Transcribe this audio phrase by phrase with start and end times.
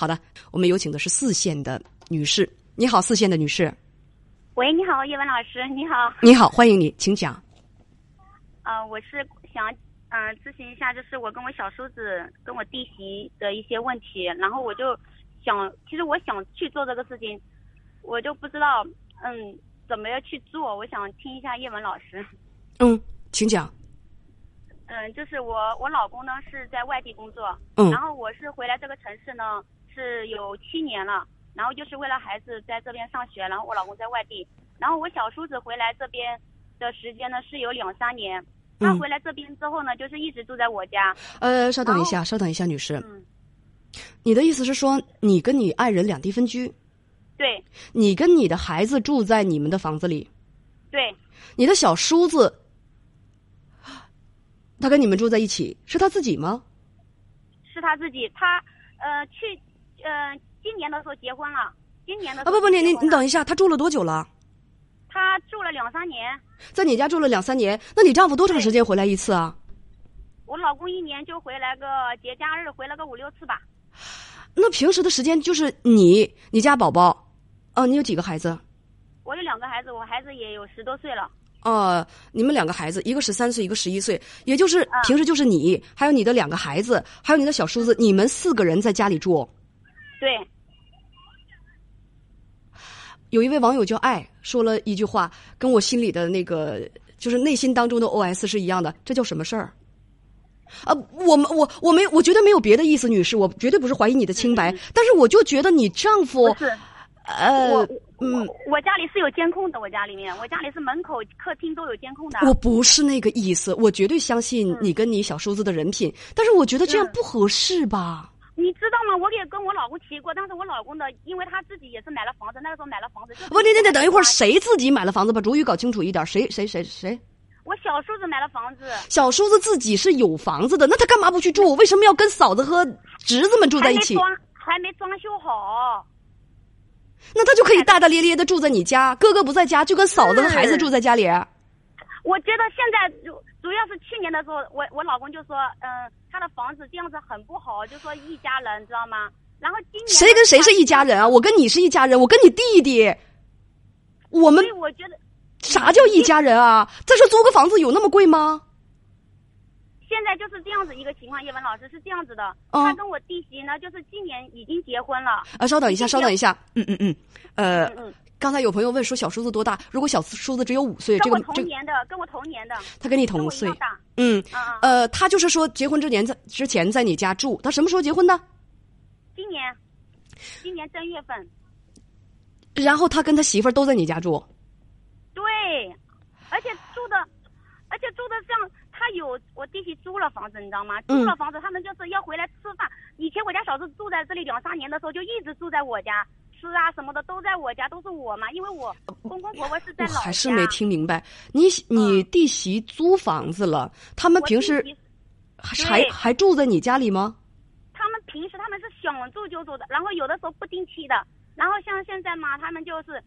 [0.00, 0.16] 好的，
[0.52, 2.48] 我们有请的是四线的女士。
[2.76, 3.64] 你好，四线的女士。
[4.54, 6.14] 喂，你好，叶文老师，你好。
[6.22, 7.34] 你好，欢迎你，请讲。
[8.62, 9.68] 呃，我是想
[10.10, 14.96] 嗯咨询一下，就是我跟我小叔子跟我弟媳的一些问题，然后我就
[15.44, 17.40] 想，其实我想去做这个事情，
[18.02, 18.86] 我就不知道
[19.24, 19.58] 嗯
[19.88, 22.24] 怎么样去做，我想听一下叶文老师。
[22.78, 23.00] 嗯，
[23.32, 23.68] 请讲。
[24.86, 29.60] 嗯，就是我我老公呢是在外地工作，嗯然后我是回来这个城市呢
[29.98, 34.46] 是有七年了，然后就是为了孩子在这边上学，然后我老公在外地，
[34.78, 36.40] 然后我小叔子回来这边
[36.78, 38.40] 的时间呢是有两三年，
[38.78, 38.98] 他嗯。
[39.00, 43.24] 回来这边之后呢，就是一直住在我家，呃，稍等一下，稍等一下，女士，嗯，
[44.22, 46.72] 你的意思是说，你跟你爱人两地分居，
[47.36, 47.64] 对。
[47.92, 50.30] 你跟你的孩子住在你们的房子里，
[50.92, 51.12] 对。
[51.56, 52.54] 你的小叔子，
[54.80, 56.62] 他跟你们住在一起，是他自己吗？
[57.64, 58.62] 是他自己，他
[58.98, 59.58] 呃去
[60.04, 61.72] 呃今年的时候结婚了，
[62.06, 64.26] 今年的啊，不不，你你你等一下，他住了多久了？
[65.08, 66.38] 他住了两三年，
[66.72, 69.54] 在你家住了两三年，那你丈夫多长时间回来一次啊？
[70.46, 71.86] 我老公一年就回来个
[72.22, 73.60] 节假日回来个五六次吧。
[74.54, 77.30] 那平时的时间就是你，你家宝宝，
[77.74, 78.58] 啊，你有几个孩子？
[79.24, 81.30] 我有两个孩子，我孩子也有十多岁了。
[81.62, 89.48] 哦，你们两个孩子，一个十三岁，一个十一岁，也就是啊平时就是你，还有你的两个孩子，还有你的小叔子，你们四个人在家里住。
[90.20, 90.48] 对，
[93.30, 96.88] 有一位网友叫爱说了一句话，跟我心里的那个
[97.18, 99.72] 就是内心当中的 OS 是一样的，这叫什么事儿？
[100.84, 106.44] 啊，我们我我没我绝对没有别的意思，女士，我绝对不是怀疑你的清白，但是我就觉得你丈夫
[107.24, 107.88] 呃我，
[108.20, 112.38] 嗯，我我家里是有监控的，我家里面，我家里是门口、客厅都有监控的。
[112.46, 118.30] 我不是那个意思，我绝对相信你跟你小叔子的人品，但是我觉得这样嗯不合适吧？
[118.58, 119.16] 你知道吗？
[119.16, 123.32] 我也跟我老公提过，但是我老公的，因为他自己也是买了房子，那个时候买了房子。
[123.32, 125.32] 就是不，你你得等一会儿，谁自己买了房子？
[125.32, 127.16] 把主语搞清楚一点，谁谁谁谁？
[127.62, 131.76] 我小叔子买了房子，小叔子自己是有房子的，那他干嘛不去住？
[131.76, 132.84] 为什么要跟嫂子和
[133.18, 134.16] 侄子们住在一起？
[134.16, 136.04] 还没装，还没装修好。
[137.36, 141.26] 那他就可以大大咧咧的住在你家，哥哥不在家，就跟嫂子和孩子住在家里。
[142.24, 149.28] 我觉得现在主主要是去年的时候，我我老公就说，嗯，他的房子这样子很不好，就说一家人，知道吗？
[149.60, 151.28] 然后今年谁跟谁是一家人啊？
[151.28, 153.14] 我跟你是一家人，我跟你弟弟，
[154.30, 155.18] 我们所以我觉得
[155.60, 156.90] 啥叫一家人啊？
[157.04, 158.62] 再说租个房子有那么贵吗？
[160.08, 167.16] 现在就是这样子一个情况，叶文老师是这样子的，嗯他跟我弟媳呢，就是今年已经结婚了，啊，稍等一下，稍等一下，嗯嗯嗯，
[167.56, 169.78] 呃，嗯嗯，刚才有朋友问说小叔子多大？
[169.90, 173.70] 如果小叔子只有五岁，这跟我同年的，跟我同年的，他跟你同岁。
[174.16, 174.42] 嗯，
[174.82, 178.40] 呃，他就是说结婚之年在之前在你家住，他什么时候结婚的？
[179.36, 179.76] 今年，
[180.62, 181.48] 今年正月份，
[182.74, 184.42] 然后他跟他媳妇儿都在你家住，
[185.34, 185.44] 对，
[186.50, 187.16] 而且住的，
[187.88, 190.98] 而且住的像他有我弟媳租了房子，你知道吗？
[191.06, 192.90] 嗯租了房子，他们就是要回来吃饭。
[193.16, 196.26] 以前我家小子住在这里两三年的时候，就一直住在我家，
[196.58, 200.18] 吃啊什么的都在我家，都是我嘛，因为我公公婆婆是在老家。
[200.18, 201.22] 我还是没听明白。
[201.52, 204.84] 你你弟媳租房子了，他们平时
[205.56, 207.36] 还还住在你家里吗？
[207.92, 211.14] 他们平时他们是想住就住的，然后有的时候不定期的，
[211.54, 213.22] 然后像现在嘛，他们就是，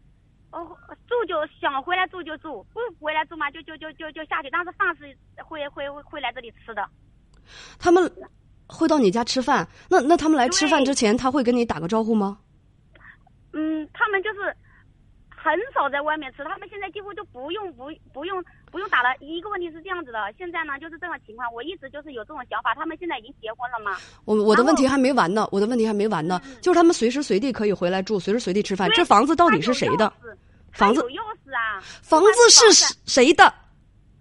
[0.52, 0.76] 哦，
[1.08, 6.86] 住就想回来住就住，不回来住嘛就就就就就下去，但是饭是会会会会来这里吃的。
[7.78, 8.10] 他们
[8.66, 9.66] 会到你家吃饭？
[9.88, 12.38] 那那他们来吃饭之前，他会跟你打个招呼吗？
[13.54, 14.54] 嗯，他们就是
[15.42, 19.08] 很少在外面吃，他们现在几乎就不用不不用不用打了。
[19.18, 23.98] 一个问题是这样子的，现在呢就是这种情况，我一直就是有这种想法，他们现在已经结婚了嘛。
[24.24, 28.88] 我我的问题还没完呢，我的问题还没完呢，嗯就是他们随时随地可以回来住，随时随地吃饭。
[28.92, 30.12] 这房子到底是谁的？
[30.70, 33.34] 房子有钥匙啊，房子是谁？
[33.34, 33.52] 的？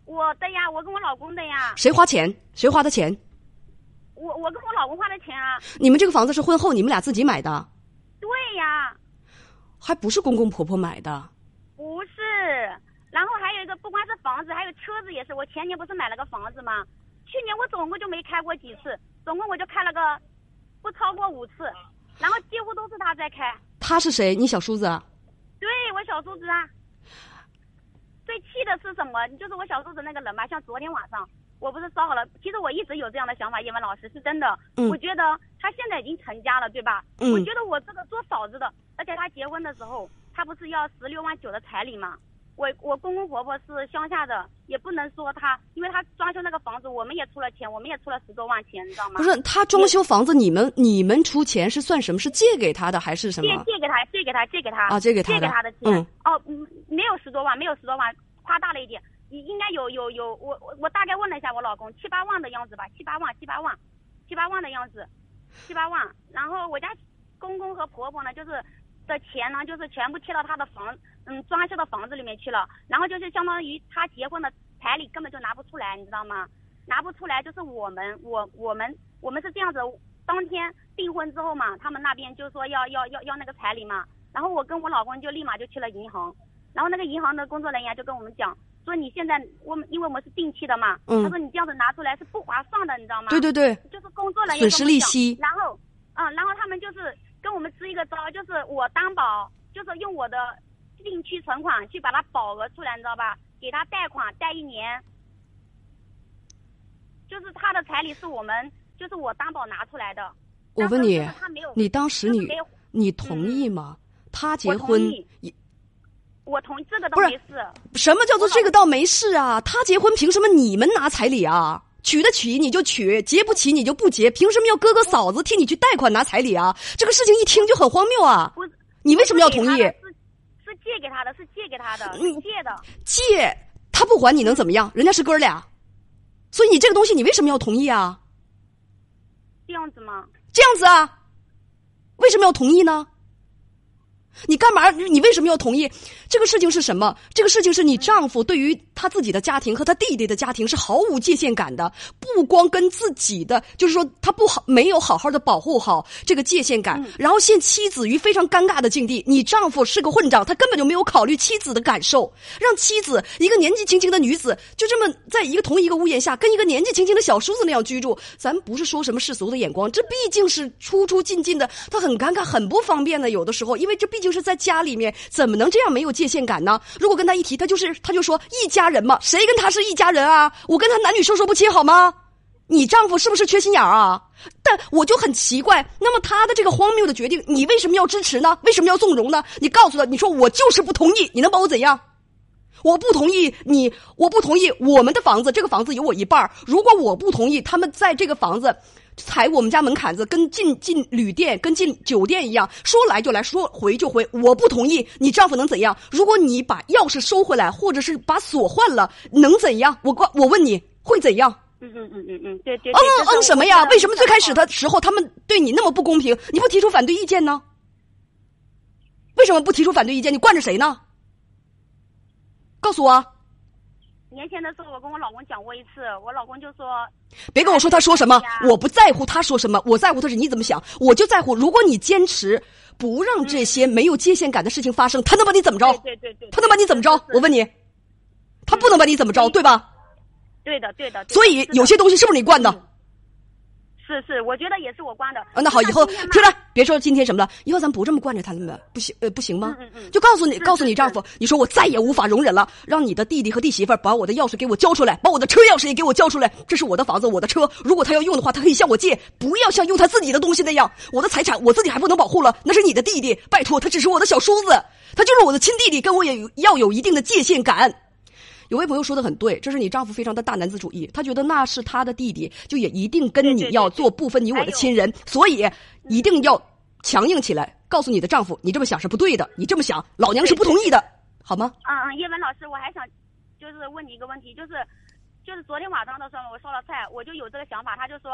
[0.05, 2.33] 我的呀，我跟我老公的呀，谁花钱？
[2.53, 3.15] 谁花的钱？
[4.15, 7.65] 我我跟我老公花的钱啊，你们这个房子是婚后你们俩自己买的，
[9.81, 11.27] 还不是公公婆婆买的？
[11.75, 12.11] 不是。
[13.11, 15.33] 然后还有一个，不光是房子，还有车子也是。
[15.33, 16.85] 我前年不是买了个房子吗？
[17.25, 20.21] 去年我总共就没开过几次，总共我就开了个
[20.81, 21.63] 不超过五次，
[22.19, 23.53] 然后几乎都是他在开。
[23.79, 24.35] 他是谁？
[24.35, 25.03] 你小叔子啊？
[25.59, 26.69] 对我小叔子啊，
[28.25, 29.27] 最气的是什么？
[29.39, 31.27] 就是我小叔子那个人吧，像昨天晚上
[31.59, 34.57] 我不是说好了，其实我一直有这样的想法，叶文老师是真的。
[34.77, 37.03] 嗯我觉得他现在已经成家了，对吧？
[37.19, 42.17] 嗯我觉得我这个做嫂子的，而且他结婚的时候，他不是要十六万九的彩礼吗？
[42.57, 49.15] 我我公公婆婆是乡下的，也不能说他，因为他装修那个房子，我们也出了钱，我们也出了十多万钱，你知道吗？
[49.17, 52.19] 不是他装修房子，你们你们出钱是算什么？
[52.19, 53.47] 是借给他的还是什么？
[53.65, 55.79] 借给他，借给他，借给他啊借给他的借给他的钱。
[55.83, 58.13] 嗯哦，嗯，没有十多万，没有十多万，
[58.43, 63.73] 夸大了一点，应应该有有有，我我我大概问了一下我老公，七八万的样子吧，七八万，七八万，
[64.27, 65.07] 七八万的样子，
[65.65, 66.07] 七八万。
[66.31, 66.93] 然后我家
[67.39, 68.51] 公公和婆婆呢，就是
[69.07, 70.95] 的钱呢，就是全部贴到他的房，
[71.25, 72.67] 嗯，装修的房子里面去了。
[72.87, 76.47] 然后就是相当于他结婚的彩礼根本就拿不出来，你知道吗？
[76.87, 79.79] 拿不出来就是我们，我我们我们是这样子，
[80.25, 84.03] 当天订婚之后嘛，他们那边就说要要要要那个彩礼嘛，
[84.33, 86.33] 然后我跟我老公就立马就去了银行，
[86.73, 88.57] 然后那个银行的工作人员就跟我们讲。
[88.83, 93.29] 说你现在我们因为我们是定期的嘛，嗯他说你这样子拿出来是不划算的，你知道吗？
[93.29, 95.79] 对对对，就是工作人员损失利息然后，
[96.15, 100.37] 嗯，然后他们就是跟我们支一个招，就是我担保，就是用我的
[101.03, 103.37] 定期存款去把它保额出来，你知道吧？
[103.61, 104.99] 给他贷款贷一年，
[107.29, 110.31] 就是他的彩礼是我们，就是我担保拿出来的。
[110.73, 111.21] 我问你
[111.75, 112.47] 你当时你
[112.91, 113.97] 你同意吗？
[114.31, 114.99] 他结婚
[115.41, 115.53] 也
[116.45, 117.65] 我同意这个都不是没事。
[117.95, 119.61] 什么叫做这个倒没事啊？
[119.61, 121.81] 他结婚凭什么你们拿彩礼啊？
[122.03, 126.75] 娶得起你就娶，结不起你就不结，凭什么要哥哥嫂子替你去贷款拿彩礼啊？
[126.97, 128.51] 这个事情一听就很荒谬啊！
[129.03, 129.77] 你为什么要同意？
[129.77, 132.75] 是借给他的，是借给他的，是嗯借的。
[133.05, 133.55] 借
[133.91, 134.91] 他不还你能怎么样？
[134.95, 135.63] 人家是哥俩，
[136.49, 138.19] 所以你这个东西你为什么要同意啊？
[139.67, 140.25] 这样子吗？
[140.51, 141.19] 这样子啊？
[142.17, 143.05] 为什么要同意呢？
[144.47, 144.89] 你干嘛？
[144.91, 145.89] 你为什么要同意？
[146.29, 147.15] 这个事情是什么？
[147.33, 159.23] 这个事情是你丈夫对于他自己的家庭和他弟弟的家庭是毫无界限感的，不光跟自己的，就是说他不好，没有好好的保护好这个界限感，然后陷妻子于非常尴尬的境地。
[159.27, 168.17] 你丈夫是个混账，他根本就没有考虑妻子的感受，让妻子一个年纪轻轻的女子就这么在一个同一个屋檐下，跟一个年纪轻轻的小叔子那样居住。
[168.37, 173.31] 咱不是说什么世俗的眼光，这毕竟是出出进进的，他很尴尬，很不方便的。
[173.31, 176.79] 有的时候，因为这毕竟是在家里面，怎么能这样没有界限感呢？
[176.99, 180.51] 如果跟他一提，他就是他就说一家人嘛，谁跟他是一家人啊？
[180.67, 182.13] 我跟他男女授受不亲好吗？
[182.67, 184.21] 你丈夫是不是缺心眼儿啊？
[184.63, 188.57] 但我就很奇怪，那么他的这个荒谬的决定，你为什么要支持呢？
[188.63, 189.43] 为什么要纵容呢？
[189.59, 191.99] 你告诉他，你说我就是不同意，你能把我怎样？
[192.83, 198.75] 我不同意你，我不同意我们的房子，这个房子有我一半儿如果我不同意，他们在这个房子
[199.21, 204.27] 踩我们家门槛子，跟进进旅店、跟进酒店一样，说来就来，说回就回。
[204.31, 205.95] 我不同意，你丈夫能怎样？
[206.11, 209.97] 如果你把钥匙收回来，或者是把锁换了，能怎样？
[210.01, 211.53] 我关，我问你会怎样？
[211.79, 212.91] 嗯嗯嗯嗯嗯，对对。
[212.91, 213.83] 嗯嗯什么呀？
[213.85, 214.53] 为什么最开始？
[214.53, 216.37] 的时候他们对你那么不公平？
[216.51, 217.61] 你不提出反对意见呢？
[219.35, 220.33] 为什么不提出反对意见？
[220.33, 220.99] 你惯着谁呢？
[222.79, 223.25] 告诉我。
[224.31, 227.05] 年前的时候，我跟我老公讲过一次，我老公就说，
[227.53, 230.81] 别跟我说他说什么哎，我不在乎他说什么，我在乎的是你怎么想。
[230.99, 232.61] 我就在乎，如果你坚持
[232.97, 235.85] 不让这些没有界限感的事情发生，他能把你怎么着？
[236.03, 237.11] 对对对对，他能把你怎么着？
[237.33, 237.65] 我问你，
[238.65, 239.89] 他不能把你怎么着，对吧？
[240.63, 241.23] 对的对的。
[241.25, 242.69] 对的所以有些东西是不是你惯的？
[242.69, 242.81] 嗯
[244.11, 245.39] 是是，我觉得也是我关的。
[245.39, 249.75] 啊，那好，以后听着，别说今天什么了，以后咱不这么惯着他们，不行，呃，不行吗？
[249.79, 264.69] 嗯嗯嗯就告诉你，告诉你是丈夫，你说我再也无法容忍了，让你的弟弟和弟媳妇把我的钥匙给我交出来，把我的车钥匙也给我交出来，这是我的房子，我的车，如果他要用的话，他可以向我借，不要像用他自己的东西那样，我的财产我自己还不能保护了，那是你的弟弟，拜托，他只是我的小叔子，
[265.15, 267.93] 他就是我的亲弟弟，跟我也要有一定的界限感。
[268.71, 275.69] 有位朋友说的很对，这是你丈夫非常的大男子主义，他觉得那是他的弟弟，就也一定跟你要做不分你我的亲人，所以
[276.07, 276.59] 一定要
[277.03, 281.03] 强硬起来，告诉你的丈夫，你这么想是不对的，你这么想，老娘是不同意的，
[281.43, 281.69] 好吗？
[281.83, 283.05] 嗯嗯，叶文老师，我还想
[283.59, 284.69] 就是问你一个问题，就是
[285.45, 288.31] 就是昨天晚上的时候我烧了菜，我就有这个想法，他就说，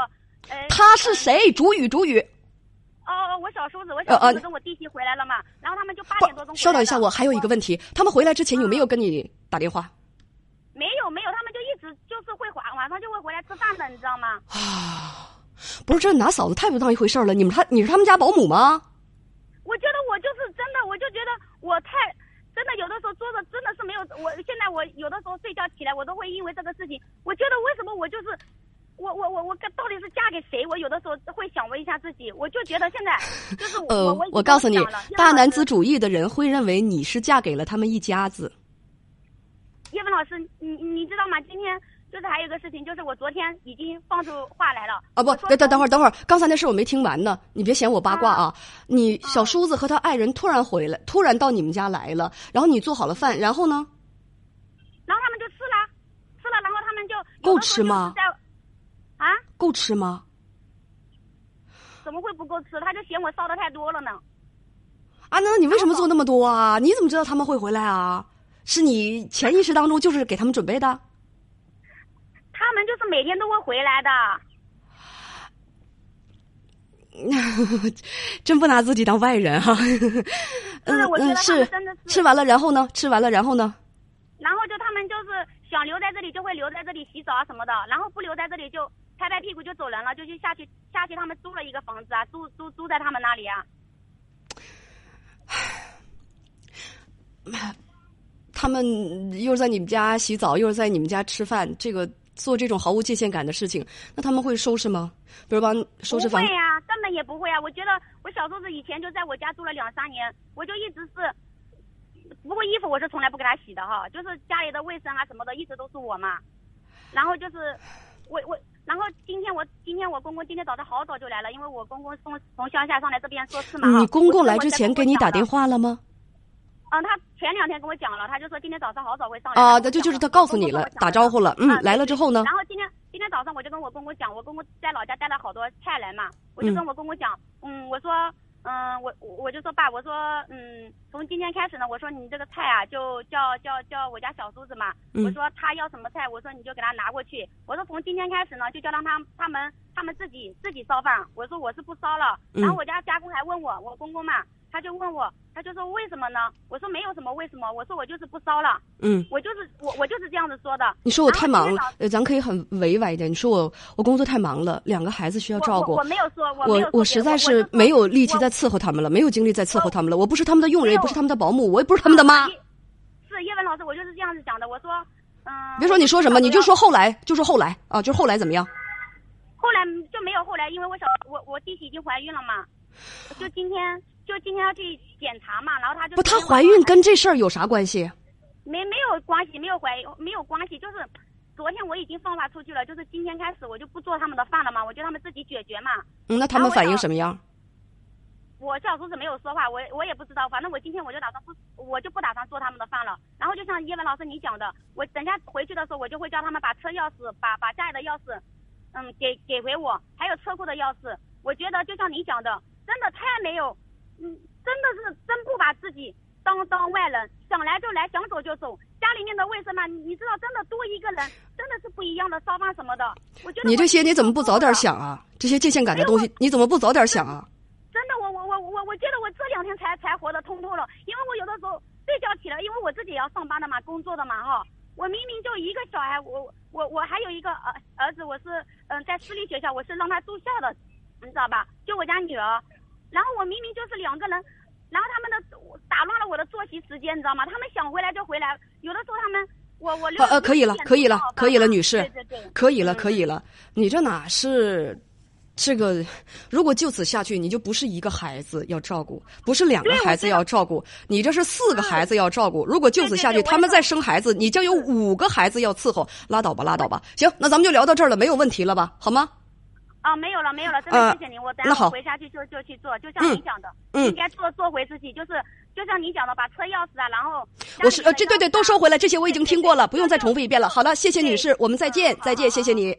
[0.49, 1.51] 呃，他是嗯谁？
[1.53, 2.19] 主语，主语。
[3.07, 9.89] 哦哦，我小叔子，我小叔子跟我弟媳回来了嘛，然后他们就八点多钟不，稍等一下，我还有一个问题，他们回来之前有没有跟你打电话？
[10.77, 14.39] 没有没有，他们就一直就是会晚晚上就会回来吃饭的，你知道吗？
[14.53, 15.33] 啊，
[15.85, 17.33] 不是，这拿嫂子太不当一回事儿了。
[17.33, 18.79] 你们他你是他们家保姆吗？
[19.65, 21.91] 我觉得我就是真的，我就觉得我太
[22.55, 23.99] 真的，有的时候做的真的是没有。
[24.23, 28.29] 我现在我有的时候睡觉起来，我都会因为这个事情，我觉得为什么我就是
[28.97, 30.65] 我我我我到底是嫁给谁？
[30.67, 33.17] 我有的时候会想问一下自己，我就觉得现在
[33.57, 34.77] 就是我、我告诉你，
[35.17, 38.51] 大男子主义的人会认为你是嫁给了他们一家子。
[40.07, 41.39] 张老师你你知道吗？
[41.41, 41.77] 今天
[42.09, 48.53] 就是还有个事情就是我昨天已经放出话来了啊不等等等会儿等会儿刚才那事我没听完呢你别嫌我八卦啊
[48.87, 53.85] 你小叔子和他爱人突然回来突然到你们家来了然后你做好了饭然后呢？
[55.05, 55.75] 然后他们就吃了
[56.41, 58.13] 吃了然后他们就够吃吗
[59.17, 59.27] 啊？
[59.57, 60.23] 够吃吗？
[62.05, 62.79] 怎么会不够吃？
[62.79, 64.11] 他就嫌我烧的太多了呢。
[65.27, 66.79] 啊那你为什么做那么多啊？
[66.79, 68.25] 你怎么知道他们会回来啊？
[68.67, 70.99] 是你潜意识当中就是给他们准备的？
[72.51, 74.09] 他们就是每天都会回来的。
[78.43, 79.73] 真不拿自己当外人哈。
[80.83, 81.65] 嗯嗯，是
[82.07, 82.89] 吃完了，然后呢？
[82.93, 83.73] 吃完了，然后呢？
[84.37, 88.85] 然后就他们就是想留在这里，就会留在这里洗澡啊什么的；然后不留在这里，就
[89.17, 93.63] 拍拍屁股就走人了，就去下去下去他们租了一个房子啊，租租租在他们那里啊。
[98.59, 98.83] 他们
[99.39, 103.85] 又是在你们家洗澡，又是在你们家吃饭，这个做这种毫无界限感的事情，
[104.15, 105.11] 那他们会收拾吗？
[105.47, 106.41] 比如帮收拾房？
[106.41, 107.61] 不会呀，根本也不会啊！
[107.61, 107.91] 我觉得
[108.23, 111.31] 我小叔子以前就在我家住了两三年，我就一直是，
[112.41, 116.39] 不过衣服我是从来不给他洗的哈，就是家里的卫生啊什么的，一直都是我嘛。
[117.13, 117.77] 然后就是
[118.27, 123.99] 我我，然后今天我今天我公公今天早上好早就来了，因为我公公从从乡下上来这边说事嘛。
[123.99, 125.99] 你公公来之前给你打电话了吗？
[126.89, 129.61] 嗯，他前两天跟我讲了，他就说今天早上好早会上来。
[129.61, 131.53] 啊，那就就是他告诉你了，打招呼了。
[131.57, 132.43] 嗯，来了之后呢？
[132.45, 138.11] 然后今天今天早上我就跟我公公讲，我公公在老家带了好多菜来嘛，我就跟我公公讲，嗯，我说，
[138.63, 140.13] 嗯，我我就说爸，我说，
[140.49, 152.39] 嗯，从今天开始呢，我说你这个菜啊，就叫叫叫我家小叔子嘛，我说他要什么菜，我说你就给他拿过去，我说从今天开始呢，就叫让他他们他们自己自己烧饭，我说我是不烧了。
[152.53, 154.41] 然后我家家公还问我，我公公嘛。
[154.77, 156.37] 他就问我，他就说为什么呢？
[156.69, 158.79] 我说没有什么为什么，我说我就是不烧了。
[158.99, 160.85] 嗯，我就是我我就是这样子说的。
[161.01, 163.27] 你说我太忙了，呃，咱可以很委婉一点。
[163.27, 165.93] 你说我我工作太忙了，两个孩子需要照顾。
[165.93, 170.17] 我没有说，我我实在是没有力气再伺候他们了，没有精力再伺候他们了。
[170.17, 172.45] 我不是他们的佣人，也不是他们的保姆，我也不是他们的妈。
[173.27, 174.67] 是叶文老师，我就是这样子讲的。
[174.69, 174.91] 我说，
[175.45, 175.51] 嗯。
[175.79, 178.63] 别说你说什么，你就说后来，就说后来啊，就是后来怎么样？
[179.55, 182.63] 后来就没有后来，因为我小我我弟媳已经怀孕了嘛，
[183.39, 183.99] 就今天。
[184.27, 188.11] 就今天要去检查嘛，然后他就不，她怀孕跟这事儿有啥关系？
[188.65, 190.97] 没没有关系，没有怀没有关系，就是
[191.55, 195.89] 昨天我已经放话出去了，就是今天开始我就不做他们的饭了嘛，我就他们自己解决嘛。
[196.27, 197.39] 嗯，那他们反应什么样？
[198.59, 201.55] 我小叔子没有说话，我我也不知道，反正我今天我就打算不，
[201.87, 203.17] 我就不打算做他们的饭了。
[203.39, 208.37] 然后就像叶文老师你讲的，我等下回去的时候，我就会叫他们把车钥匙，把把家里的钥匙，
[208.93, 211.15] 嗯，给给回我，还有车库的钥匙。
[211.43, 213.75] 我觉得就像你讲的，真的太没有。
[214.19, 214.25] 嗯，
[214.65, 218.77] 真的是真不把自己当当外人，想来就来，想走就走。
[218.99, 221.17] 家里面的卫生嘛，你知道，真的多一个人，
[221.57, 223.05] 真的是不一样的烧饭什么的。
[223.43, 225.23] 我觉得你这些你怎么不早点想啊？
[225.37, 227.47] 这些界限感的东西你怎么不早点想啊？
[227.93, 234.63] 真的，我我我我我觉得我这两天才才活得通透了，因为我有的时候睡觉起来，因为我自己也要上班的嘛，工作的嘛哈。
[234.95, 238.49] 我明明就一个小孩，我我我还有一个儿儿子，我是
[238.87, 240.75] 嗯在私立学校，我是让他住校的，
[241.21, 241.67] 你知道吧？
[241.85, 242.59] 就我家女儿。
[243.09, 244.37] 然后我明明就是两个人，
[244.89, 245.35] 然后他们的
[245.89, 247.45] 打乱了我的作息时间，你知道吗？
[247.45, 249.47] 他们想回来就回来，有的时候他们
[249.79, 253.43] 我我呃呃可以了，可以了，可以了，女士，对对对，可以了，可以了。
[253.73, 254.99] 你这哪是
[255.55, 256.03] 这个？
[256.49, 262.65] 如果就此下去，你就不是一个孩子要照顾，不是两个孩子要照顾，你这是四个孩子要照顾。
[262.65, 267.01] 如果就此下去，他们再生孩子，你将有五个孩子要伺候，拉倒吧，拉倒吧。
[267.15, 268.93] 行，那咱们就聊到这儿了，没有问题了吧？
[268.99, 269.29] 好吗？
[270.07, 271.41] 啊，没有了，没有了，真的谢谢您。
[271.41, 275.33] 我等下回家去就就去做，就像您讲的，应该做做回自己，就是
[275.75, 277.45] 就像您讲的，把车钥匙啊，然后
[277.83, 280.69] 我是呃，这对对都收回来，这些我已经听过了，不用再重复一遍了。
[280.69, 282.97] 好了，谢谢女士，我们再见，再见，谢谢你。